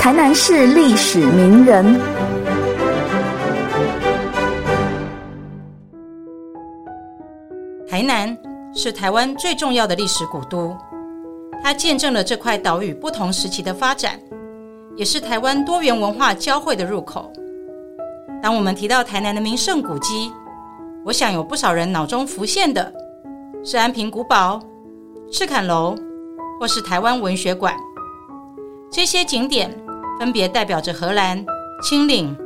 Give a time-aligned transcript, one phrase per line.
[0.00, 2.00] 台南市历史名人。
[7.86, 8.34] 台南
[8.74, 10.74] 是台湾最重要的历史古都，
[11.62, 14.18] 它见证了这块岛屿不同时期的发展，
[14.96, 17.30] 也是台湾多元文化交汇的入口。
[18.42, 20.32] 当我们提到台南的名胜古迹，
[21.04, 22.90] 我想有不少人脑中浮现的
[23.62, 24.58] 是安平古堡、
[25.30, 25.94] 赤坎楼，
[26.58, 27.76] 或是台湾文学馆。
[28.92, 29.70] 这些景点
[30.20, 31.42] 分别代表着荷兰、
[31.82, 32.36] 清领、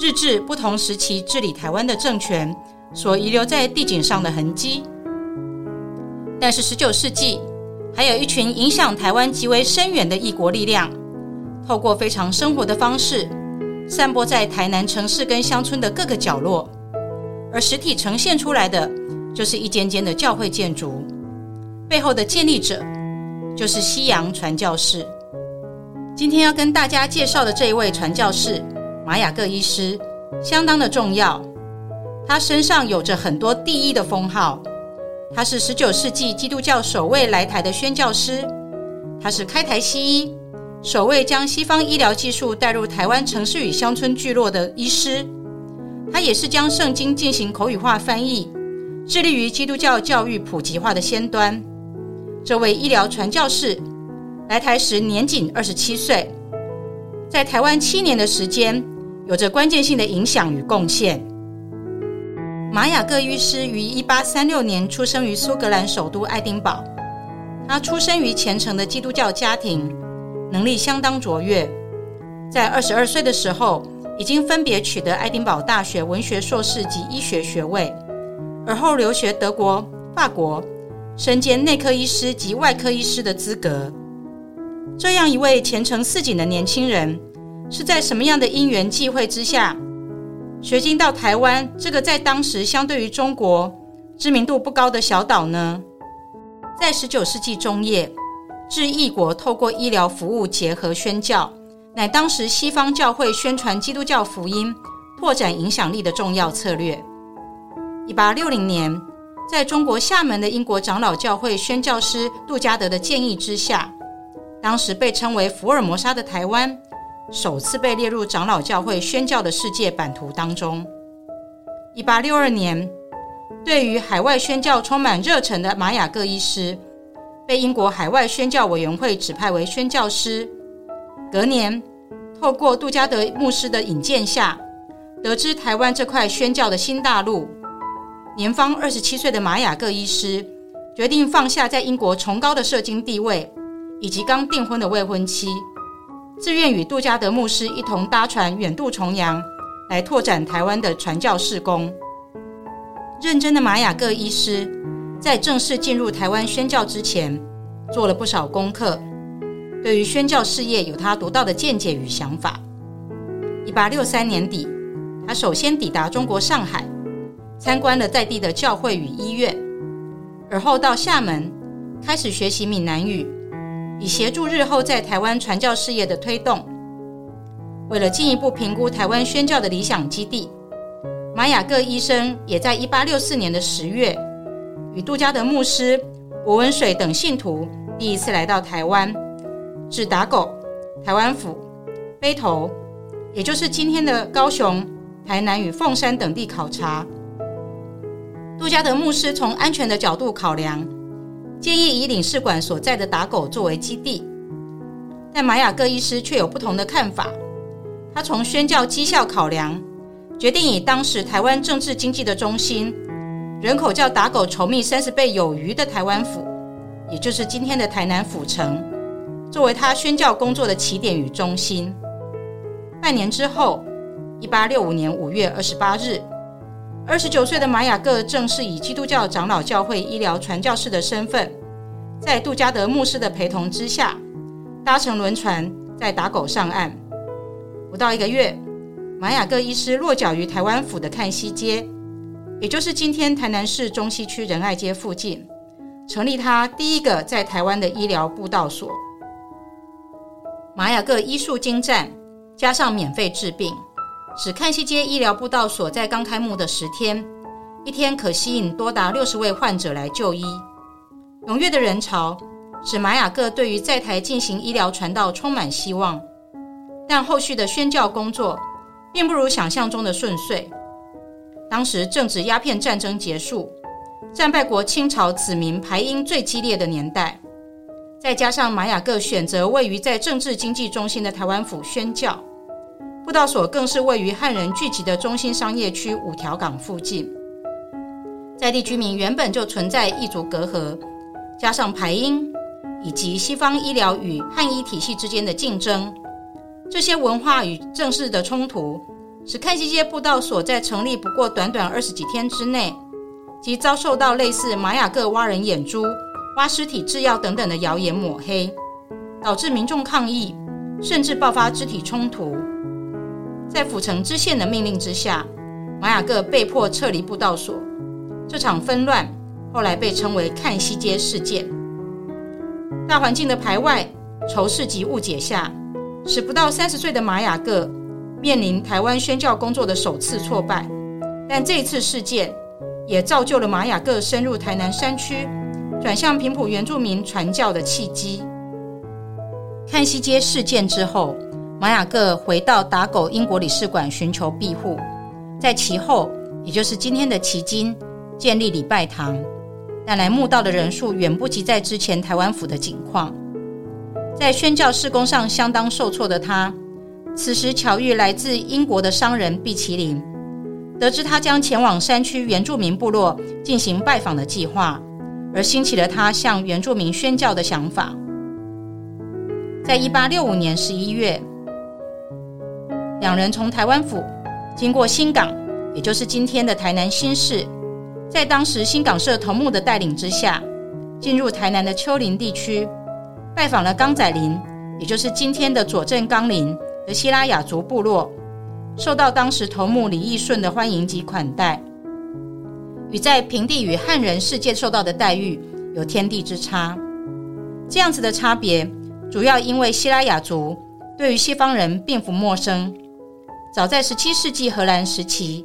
[0.00, 2.56] 日治不同时期治理台湾的政权
[2.94, 4.82] 所遗留在地景上的痕迹。
[6.40, 7.38] 但是，十九世纪
[7.94, 10.90] 还有一群影响台湾极为深远的异国力量，
[11.66, 13.28] 透过非常生活的方式，
[13.86, 16.66] 散播在台南城市跟乡村的各个角落，
[17.52, 18.90] 而实体呈现出来的
[19.34, 21.04] 就是一间间的教会建筑，
[21.90, 22.82] 背后的建立者
[23.54, 25.06] 就是西洋传教士。
[26.18, 28.60] 今天要跟大家介绍的这一位传教士
[29.06, 29.96] 马雅各医师，
[30.42, 31.40] 相当的重要，
[32.26, 34.60] 他身上有着很多第一的封号。
[35.32, 38.44] 他是十九世纪基督教首位来台的宣教师，
[39.22, 40.34] 他是开台西医，
[40.82, 45.24] 首位将西方医疗技术带入台湾城市与乡村聚落的医师，
[46.12, 48.50] 他也是将圣经进行口语化翻译，
[49.06, 51.62] 致力于基督教教育普及化的先端。
[52.44, 53.80] 这位医疗传教士
[54.48, 56.26] 来台时年仅二十七岁，
[57.28, 58.82] 在台湾七年的时间，
[59.26, 61.22] 有着关键性的影响与贡献。
[62.72, 66.82] 玛雅各医师于一八三六年出生于苏格兰首都爱丁堡。
[67.68, 69.94] 他出生于虔诚的基督教家庭，
[70.50, 71.68] 能力相当卓越。
[72.50, 73.82] 在二十二岁的时候，
[74.18, 77.92] 已经分别取得爱丁堡大学文学硕士及医学学位，
[78.66, 80.64] 而后留学德国、法国，
[81.18, 83.92] 身兼内科医师及外科医师的资格。
[84.98, 87.16] 这样一位前程似锦的年轻人，
[87.70, 89.76] 是在什么样的因缘际会之下？
[90.60, 93.72] 学经到台湾这个在当时相对于中国
[94.18, 95.80] 知名度不高的小岛呢，
[96.80, 98.12] 在十九世纪中叶，
[98.68, 101.48] 至异国透过医疗服务结合宣教，
[101.94, 104.74] 乃当时西方教会宣传基督教福音、
[105.16, 107.00] 拓展影响力的重要策略。
[108.08, 109.00] 一八六零年，
[109.48, 113.94] 在中国厦门的英国长老教会宣教师杜加德的建议之下，
[114.68, 116.78] 当时被称为福尔摩沙的台湾。
[117.32, 120.86] 首次被列入长老教会宣教的世界版图当中。
[121.94, 122.86] 一八六二年，
[123.64, 126.76] 对于海外宣教充满热忱的玛雅各医师，
[127.46, 130.46] 被英国海外宣教委员会指派为宣教师。
[131.32, 131.82] 隔年，
[132.38, 134.60] 透过杜加德牧师的引荐下，
[135.24, 137.48] 得知台湾这块宣教的新大陆。
[138.36, 140.44] 年方二十七岁的玛雅各医师，
[140.94, 143.50] 决定放下在英国崇高的社经地位，
[144.00, 145.48] 以及刚订婚的未婚妻。
[146.38, 149.42] 自愿与杜加德牧师一同搭船远渡重洋，
[149.90, 151.92] 来拓展台湾的传教事工。
[153.20, 154.70] 认真的玛雅各医师，
[155.18, 157.36] 在正式进入台湾宣教之前，
[157.92, 158.96] 做了不少功课，
[159.82, 162.60] 对于宣教事业有他独到的见解与想法。
[163.66, 164.68] 一八六三年底，
[165.26, 166.88] 他首先抵达中国上海，
[167.58, 169.58] 参观了在地的教会与医院，
[170.48, 171.52] 而后到厦门，
[172.00, 173.26] 开始学习闽南语。
[174.00, 176.64] 以协助日后在台湾传教事业的推动。
[177.88, 180.48] 为了进一步评估台湾宣教的理想基地，
[181.34, 184.14] 玛雅各医生也在一八六四年的十月，
[184.94, 185.98] 与杜加德牧师、
[186.44, 187.66] 博文水等信徒
[187.98, 189.14] 第一次来到台湾，
[189.88, 190.50] 至打狗、
[191.02, 191.56] 台湾府、
[192.20, 192.70] 背头，
[193.32, 194.86] 也就是今天的高雄、
[195.26, 197.06] 台南与凤山等地考察。
[198.58, 200.86] 杜加德牧师从安全的角度考量。
[201.60, 204.22] 建议以领事馆所在的打狗作为基地，
[205.32, 207.28] 但玛雅各医师却有不同的看法。
[208.14, 209.80] 他从宣教绩效考量，
[210.38, 212.94] 决定以当时台湾政治经济的中心、
[213.60, 216.46] 人口较打狗稠密三十倍有余的台湾府，
[217.10, 218.80] 也就是今天的台南府城，
[219.50, 221.92] 作为他宣教工作的起点与中心。
[223.02, 223.84] 半年之后，
[224.40, 226.20] 一八六五年五月二十八日。
[227.08, 231.50] 二十九岁的玛雅各正是以基督教长老教会医疗传教士的身份，
[232.20, 234.14] 在杜加德牧师的陪同之下，
[234.84, 236.94] 搭乘轮船在打狗上岸。
[237.90, 238.54] 不到一个月，
[239.18, 241.88] 玛雅各医师落脚于台湾府的看西街，
[242.60, 245.42] 也就是今天台南市中西区仁爱街附近，
[246.06, 248.90] 成立他第一个在台湾的医疗布道所。
[250.76, 252.06] 玛雅各医术精湛，
[252.54, 253.74] 加上免费治病。
[254.38, 257.24] 只看西街医疗步道所在刚开幕的十天，
[257.84, 260.44] 一天可吸引多达六十位患者来就医。
[261.48, 262.38] 踊跃的人潮
[262.84, 266.20] 使玛雅各对于在台进行医疗传道充满希望。
[267.08, 268.56] 但后续的宣教工作
[269.12, 270.70] 并不如想象中的顺遂。
[271.68, 273.68] 当时正值鸦片战争结束，
[274.32, 277.40] 战败国清朝子民排英最激烈的年代，
[278.20, 282.38] 再加上马雅各选择位于在政治经济中心的台湾府宣教，
[283.28, 287.30] 布道所更是位于汉人聚集的中心商业区五条港附近，
[288.56, 290.98] 在地居民原本就存在异族隔阂，
[291.60, 292.50] 加上排英
[293.04, 296.10] 以及西方医疗与汉医体系之间的竞争，
[296.90, 298.98] 这些文化与政治的冲突。
[299.44, 302.94] 使看西街布道所在成立不过短短二十几天之内，
[303.60, 306.02] 即遭受到类似玛雅各挖人眼珠、
[306.56, 308.74] 挖尸体制药等等的谣言抹黑，
[309.42, 310.56] 导致民众抗议，
[311.02, 312.56] 甚至爆发肢体冲突。
[313.68, 315.44] 在府城知县的命令之下，
[316.00, 317.74] 玛雅各被迫撤离布道所。
[318.48, 319.28] 这场纷乱
[319.72, 321.68] 后来被称为看西街事件。
[323.06, 324.06] 大环境的排外、
[324.48, 325.70] 仇视及误解下，
[326.24, 327.88] 使不到三十岁的玛雅各。
[328.40, 330.88] 面临台湾宣教工作的首次挫败，
[331.48, 332.54] 但这次事件
[333.04, 335.48] 也造就了玛雅各深入台南山区，
[336.00, 338.44] 转向平埔原住民传教的契机。
[339.90, 341.34] 看西街事件之后，
[341.80, 344.98] 玛雅各回到打狗英国领事馆寻求庇护，
[345.60, 346.28] 在其后，
[346.64, 347.94] 也就是今天的旗津
[348.36, 349.38] 建立礼拜堂，
[350.04, 353.32] 但来墓道的人数远不及在之前台湾府的景况，
[354.34, 356.72] 在宣教事工上相当受挫的他。
[357.36, 360.20] 此时巧遇来自英国的商人毕其林，
[360.98, 365.00] 得知他将前往山区原住民部落进行拜访的计划，
[365.54, 368.12] 而兴起了他向原住民宣教的想法。
[369.84, 371.40] 在一八六五年十一月，
[373.20, 374.22] 两人从台湾府
[374.76, 375.52] 经过新港，
[375.94, 377.66] 也就是今天的台南新市，
[378.30, 380.62] 在当时新港社头目的带领之下，
[381.20, 382.88] 进入台南的丘陵地区，
[383.56, 384.58] 拜访了冈仔林，
[385.00, 386.76] 也就是今天的左镇冈林。
[387.06, 388.30] 的希拉雅族部落
[388.94, 391.82] 受到当时头目李义顺的欢迎及款待，
[393.10, 395.58] 与在平地与汉人世界受到的待遇
[395.94, 396.94] 有天地之差。
[397.88, 398.86] 这样子的差别，
[399.30, 400.76] 主要因为希拉雅族
[401.16, 402.94] 对于西方人并不陌生。
[403.70, 405.62] 早在十七世纪荷兰时期，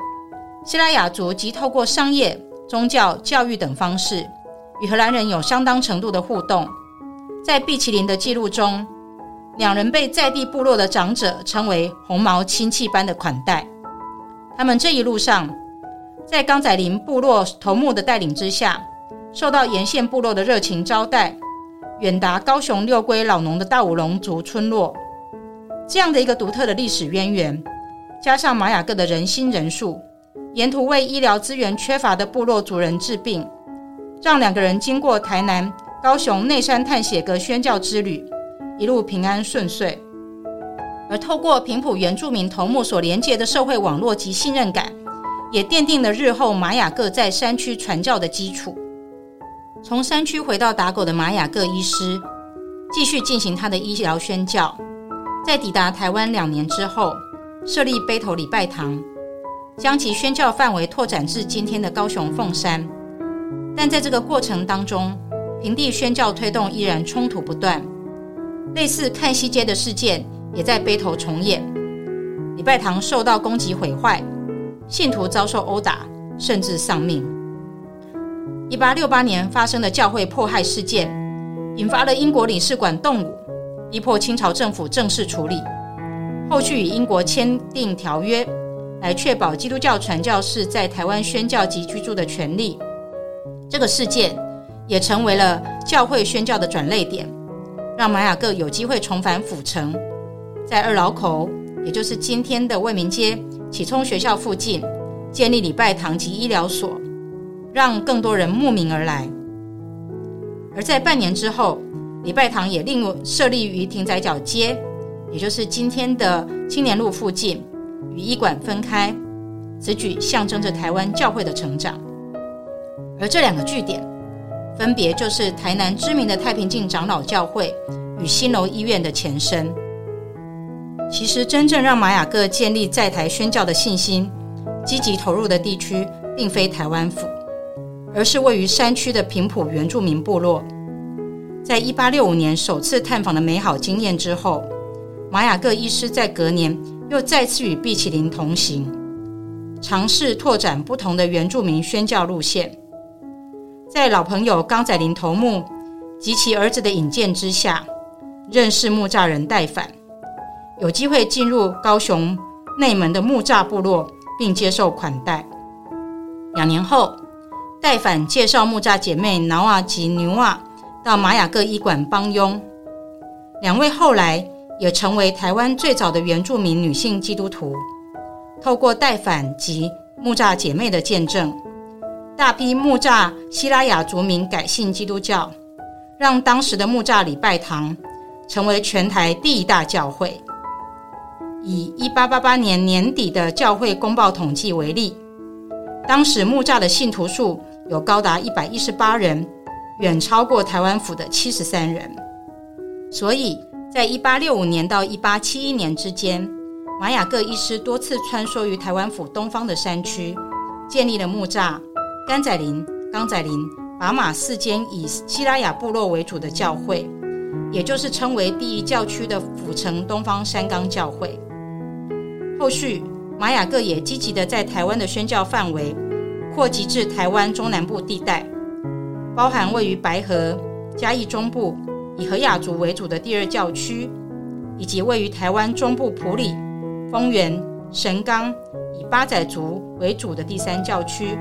[0.65, 4.27] 希拉雅族即透过商业、宗教、教育等方式，
[4.81, 6.67] 与荷兰人有相当程度的互动。
[7.43, 8.85] 在毕麒麟的记录中。
[9.57, 13.63] 两人被在地部落的长者称为“红毛亲戚”般的款待。
[14.57, 15.47] 他们这一路上，
[16.25, 18.83] 在冈仔林部落头目的带领之下，
[19.31, 21.37] 受到沿线部落的热情招待，
[21.99, 24.91] 远达高雄六龟老农的大武龙族村落。
[25.87, 27.63] 这样的一个独特的历史渊源，
[28.23, 30.01] 加上玛雅各的人心人数，
[30.53, 33.45] 沿途为医疗资源缺乏的部落族人治病，
[34.21, 35.69] 让两个人经过台南、
[36.01, 38.25] 高雄内山探血阁宣教之旅。
[38.79, 39.99] 一路平安顺遂，
[41.09, 44.85] 而透过平埔原住民头目所连接的社会网络及信任感，
[45.51, 48.73] 也奠定了日后玛雅各在山区传教的基础。
[49.83, 52.17] 从山区回到打狗的玛雅各医师，
[52.93, 54.73] 继续进行他的医疗宣教。
[55.45, 57.13] 在抵达台湾两年之后，
[57.65, 59.01] 设立背头礼拜堂，
[59.77, 62.85] 将其宣教范围拓展至今天的高雄凤山。
[63.75, 65.17] 但在这个过程当中，
[65.61, 67.81] 平地宣教推动依然冲突不断。
[68.75, 71.63] 类似看西街的事件也在背头重演，
[72.57, 74.21] 礼拜堂受到攻击毁坏，
[74.89, 75.99] 信徒遭受殴打，
[76.37, 77.25] 甚至丧命。
[78.69, 81.09] 一八六八年发生的教会迫害事件，
[81.77, 83.33] 引发了英国领事馆动武，
[83.89, 85.55] 逼迫清朝政府正式处理。
[86.53, 88.47] 后续与英国签订条约，
[89.01, 92.77] 来确保基督教传教士在台湾宣教及居住的权利。
[93.67, 94.37] 这个事件
[94.87, 97.27] 也成为了教会宣教的转捩点。
[97.97, 99.95] 让玛雅各有机会重返府城，
[100.63, 101.49] 在二老口，
[101.83, 103.35] 也就是今天的卫民街
[103.71, 104.79] 启聪学校附近，
[105.31, 107.01] 建立礼拜堂及医疗所，
[107.73, 109.27] 让更多人慕名而来。
[110.75, 111.81] 而在半年之后，
[112.23, 114.79] 礼拜堂也另设立于亭仔角街，
[115.33, 117.61] 也就是今天的青年路附近，
[118.15, 119.13] 与医馆分开。
[119.81, 121.99] 此举象征着台湾教会的成长。
[123.19, 124.01] 而这两个据点。
[124.75, 127.71] 分别就是台南知名的太平境长老教会
[128.19, 129.71] 与新楼医院的前身。
[131.11, 134.27] 其实，真正让玛雅各建立在台宣教的信心、
[134.83, 137.27] 积极投入的地区，并非台湾府，
[138.15, 140.63] 而是位于山区的平埔原住民部落。
[141.63, 144.63] 在一八六五年首次探访的美好经验之后，
[145.33, 146.77] 玛雅各医师在隔年
[147.09, 148.85] 又再次与毕奇林同行，
[149.81, 152.71] 尝试拓展不同的原住民宣教路线。
[153.89, 155.65] 在老朋友刚仔林头目
[156.19, 157.83] 及其儿子的引荐之下，
[158.51, 159.89] 认识木栅人戴反，
[160.79, 162.37] 有机会进入高雄
[162.77, 165.43] 内门的木栅部落，并接受款待。
[166.53, 167.11] 两年后，
[167.81, 170.61] 戴反介绍木栅姐妹挠瓦及牛瓦
[171.03, 172.61] 到玛雅各医馆帮佣。
[173.63, 174.47] 两位后来
[174.79, 177.73] 也成为台湾最早的原住民女性基督徒。
[178.61, 181.53] 透过代反及木栅姐妹的见证，
[182.37, 185.51] 大批木栅希拉雅族民改信基督教，
[186.17, 187.95] 让当时的木栅礼拜堂
[188.47, 190.39] 成为全台第一大教会。
[191.61, 195.15] 以一八八八年年底的教会公报统计为例，
[196.07, 199.45] 当时木栅的信徒数有高达一百一十八人，
[199.99, 202.09] 远超过台湾府的七十三人。
[203.11, 203.57] 所以
[203.93, 206.49] 在一八六五年到一八七一年之间，
[206.99, 210.35] 玛雅各医师多次穿梭于台湾府东方的山区，
[210.89, 211.79] 建立了木栅、
[212.27, 213.51] 甘仔林、冈仔林、
[213.99, 217.07] 把马四间以希拉雅部落为主的教会，
[217.71, 221.39] 也就是称为第一教区的府城东方山冈教会。
[222.59, 223.03] 后续，
[223.39, 225.95] 玛雅各也积极的在台湾的宣教范围
[226.55, 228.43] 扩及至台湾中南部地带，
[229.35, 230.57] 包含位于白河、
[230.97, 231.77] 嘉义中部
[232.23, 234.09] 以和雅族为主的第二教区，
[234.77, 236.55] 以及位于台湾中部埔里、
[237.11, 237.61] 丰原、
[237.91, 238.49] 神冈
[238.97, 241.37] 以八仔族为主的第三教区，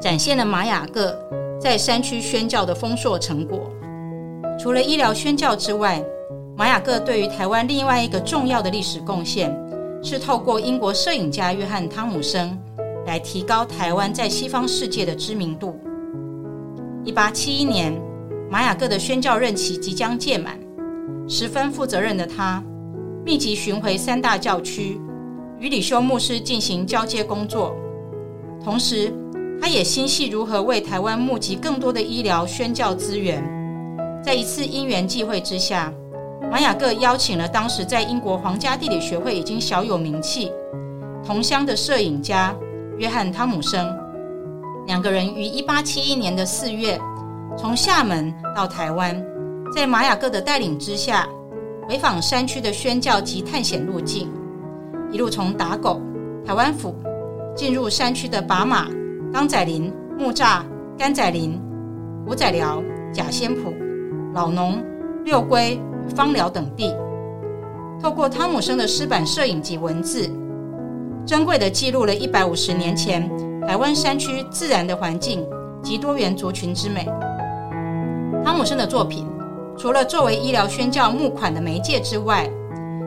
[0.00, 1.18] 展现了玛雅各
[1.60, 3.68] 在山区宣教的丰硕成果。
[4.56, 6.00] 除了医疗宣教之外，
[6.56, 9.52] 玛雅各对于台湾另外一个重要的历史贡献。
[10.04, 12.58] 是透过英国摄影家约翰·汤姆森
[13.06, 15.78] 来提高台湾在西方世界的知名度。
[17.04, 17.92] 一八七一年，
[18.52, 20.60] 玛雅各的宣教任期即将届满，
[21.26, 22.62] 十分负责任的他，
[23.24, 25.00] 密集巡回三大教区，
[25.58, 27.74] 与李修牧师进行交接工作。
[28.62, 29.10] 同时，
[29.58, 33.42] 他也心系如何为台湾募集更多的医疗宣教资源。
[34.22, 35.90] 在一次因缘际会之下。
[36.50, 40.52] 玛雅各邀请了当时在英国皇家地理学会已经小有名气、
[41.24, 42.54] 同乡的摄影家
[42.98, 43.86] 约翰·汤姆森，
[44.86, 47.00] 两个人于一八七一年的四月
[47.56, 49.24] 从厦门到台湾，
[49.74, 51.28] 在玛雅各的带领之下，
[51.88, 54.30] 回访山区的宣教及探险路径，
[55.10, 56.00] 一路从打狗、
[56.44, 56.94] 台湾府，
[57.54, 58.88] 进入山区的把马、
[59.32, 60.62] 冈仔林、木栅、
[60.98, 61.60] 甘仔林、
[62.26, 62.82] 五仔寮、
[63.12, 63.72] 假仙埔、
[64.34, 64.82] 老农、
[65.24, 65.80] 六龟。
[66.16, 66.92] 芳寮等地，
[68.02, 70.28] 透过汤姆生的湿版摄影及文字，
[71.24, 73.30] 珍贵的记录了一百五十年前
[73.64, 75.46] 台湾山区自然的环境
[75.80, 77.06] 及多元族群之美。
[78.44, 79.26] 汤姆森的作品，
[79.78, 82.50] 除了作为医疗宣教募款的媒介之外，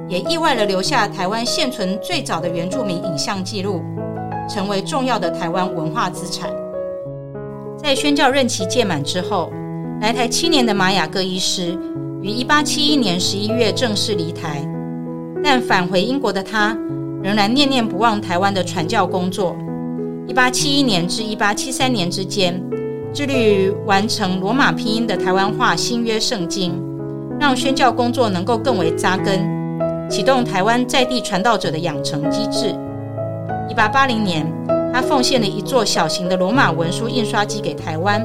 [0.07, 3.81] 也意外地留下台湾现存最早的原住民影像记录，
[4.49, 6.49] 成为重要的台湾文化资产。
[7.77, 9.51] 在宣教任期届满之后，
[9.99, 11.77] 来台七年的玛雅各医师。
[12.21, 14.67] 于一八七一年十一月正式离台，
[15.43, 16.75] 但返回英国的他
[17.21, 19.55] 仍然念念不忘台湾的传教工作。
[20.25, 22.59] 一八七一年至一八七三年之间，
[23.15, 26.73] 致力于完成罗马拼音的台湾化新约圣经，
[27.39, 29.39] 让宣教工作能够更为扎根，
[30.09, 32.75] 启动台湾在地传道者的养成机制。
[33.69, 34.45] 一八八零年，
[34.93, 38.21] 他奉献了一座小型的罗马文书印刷机给台湾，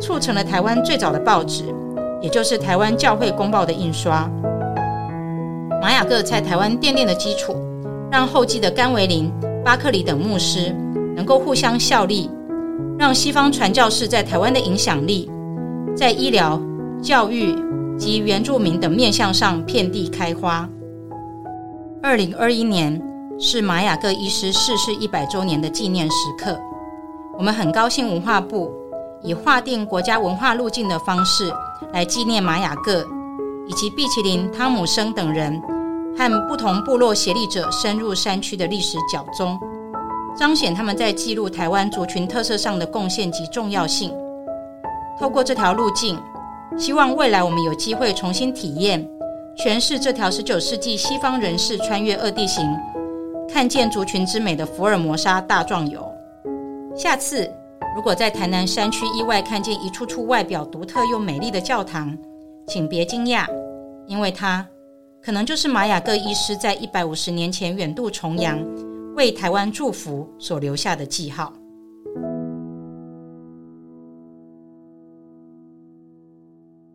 [0.00, 1.72] 促成了台湾最早的报纸。
[2.20, 4.28] 也就是台湾教会公报的印刷，
[5.80, 7.54] 玛雅各在台湾奠定的基础，
[8.10, 9.32] 让后继的甘维林、
[9.64, 10.74] 巴克里等牧师
[11.14, 12.28] 能够互相效力，
[12.98, 15.30] 让西方传教士在台湾的影响力，
[15.96, 16.60] 在医疗、
[17.02, 17.54] 教育
[17.98, 20.68] 及原住民等面向上遍地开花。
[22.02, 23.00] 二零二一年
[23.38, 26.58] 是玛雅各医师逝世一百周年的纪念时刻，
[27.36, 28.70] 我们很高兴文化部
[29.22, 31.50] 以划定国家文化路径的方式。
[31.92, 33.04] 来纪念玛雅各
[33.68, 35.60] 以及毕奇林、汤姆生等人
[36.16, 39.58] 和不同部落协力者深入山区的历史角踪，
[40.38, 44.14] 彰显他们在记录台湾族群特色上的贡献及重要性。
[45.18, 46.18] 透过这条路径，
[46.76, 49.08] 希望未来我们有机会重新体验、
[49.56, 52.64] 诠释这条十九世纪西方人士穿越二地形，
[53.48, 56.06] 看见族群之美的福尔摩沙大壮游。
[56.94, 57.50] 下次。
[57.94, 62.14] 如果在台南山区意外看见一处处外表独特又美丽的教堂，
[62.66, 63.46] 请别惊讶，
[64.06, 64.66] 因为它
[65.22, 68.58] 可能就是玛雅各医师在一百五十年前远渡重洋，
[69.16, 71.50] 为台湾祝福所留下的记号。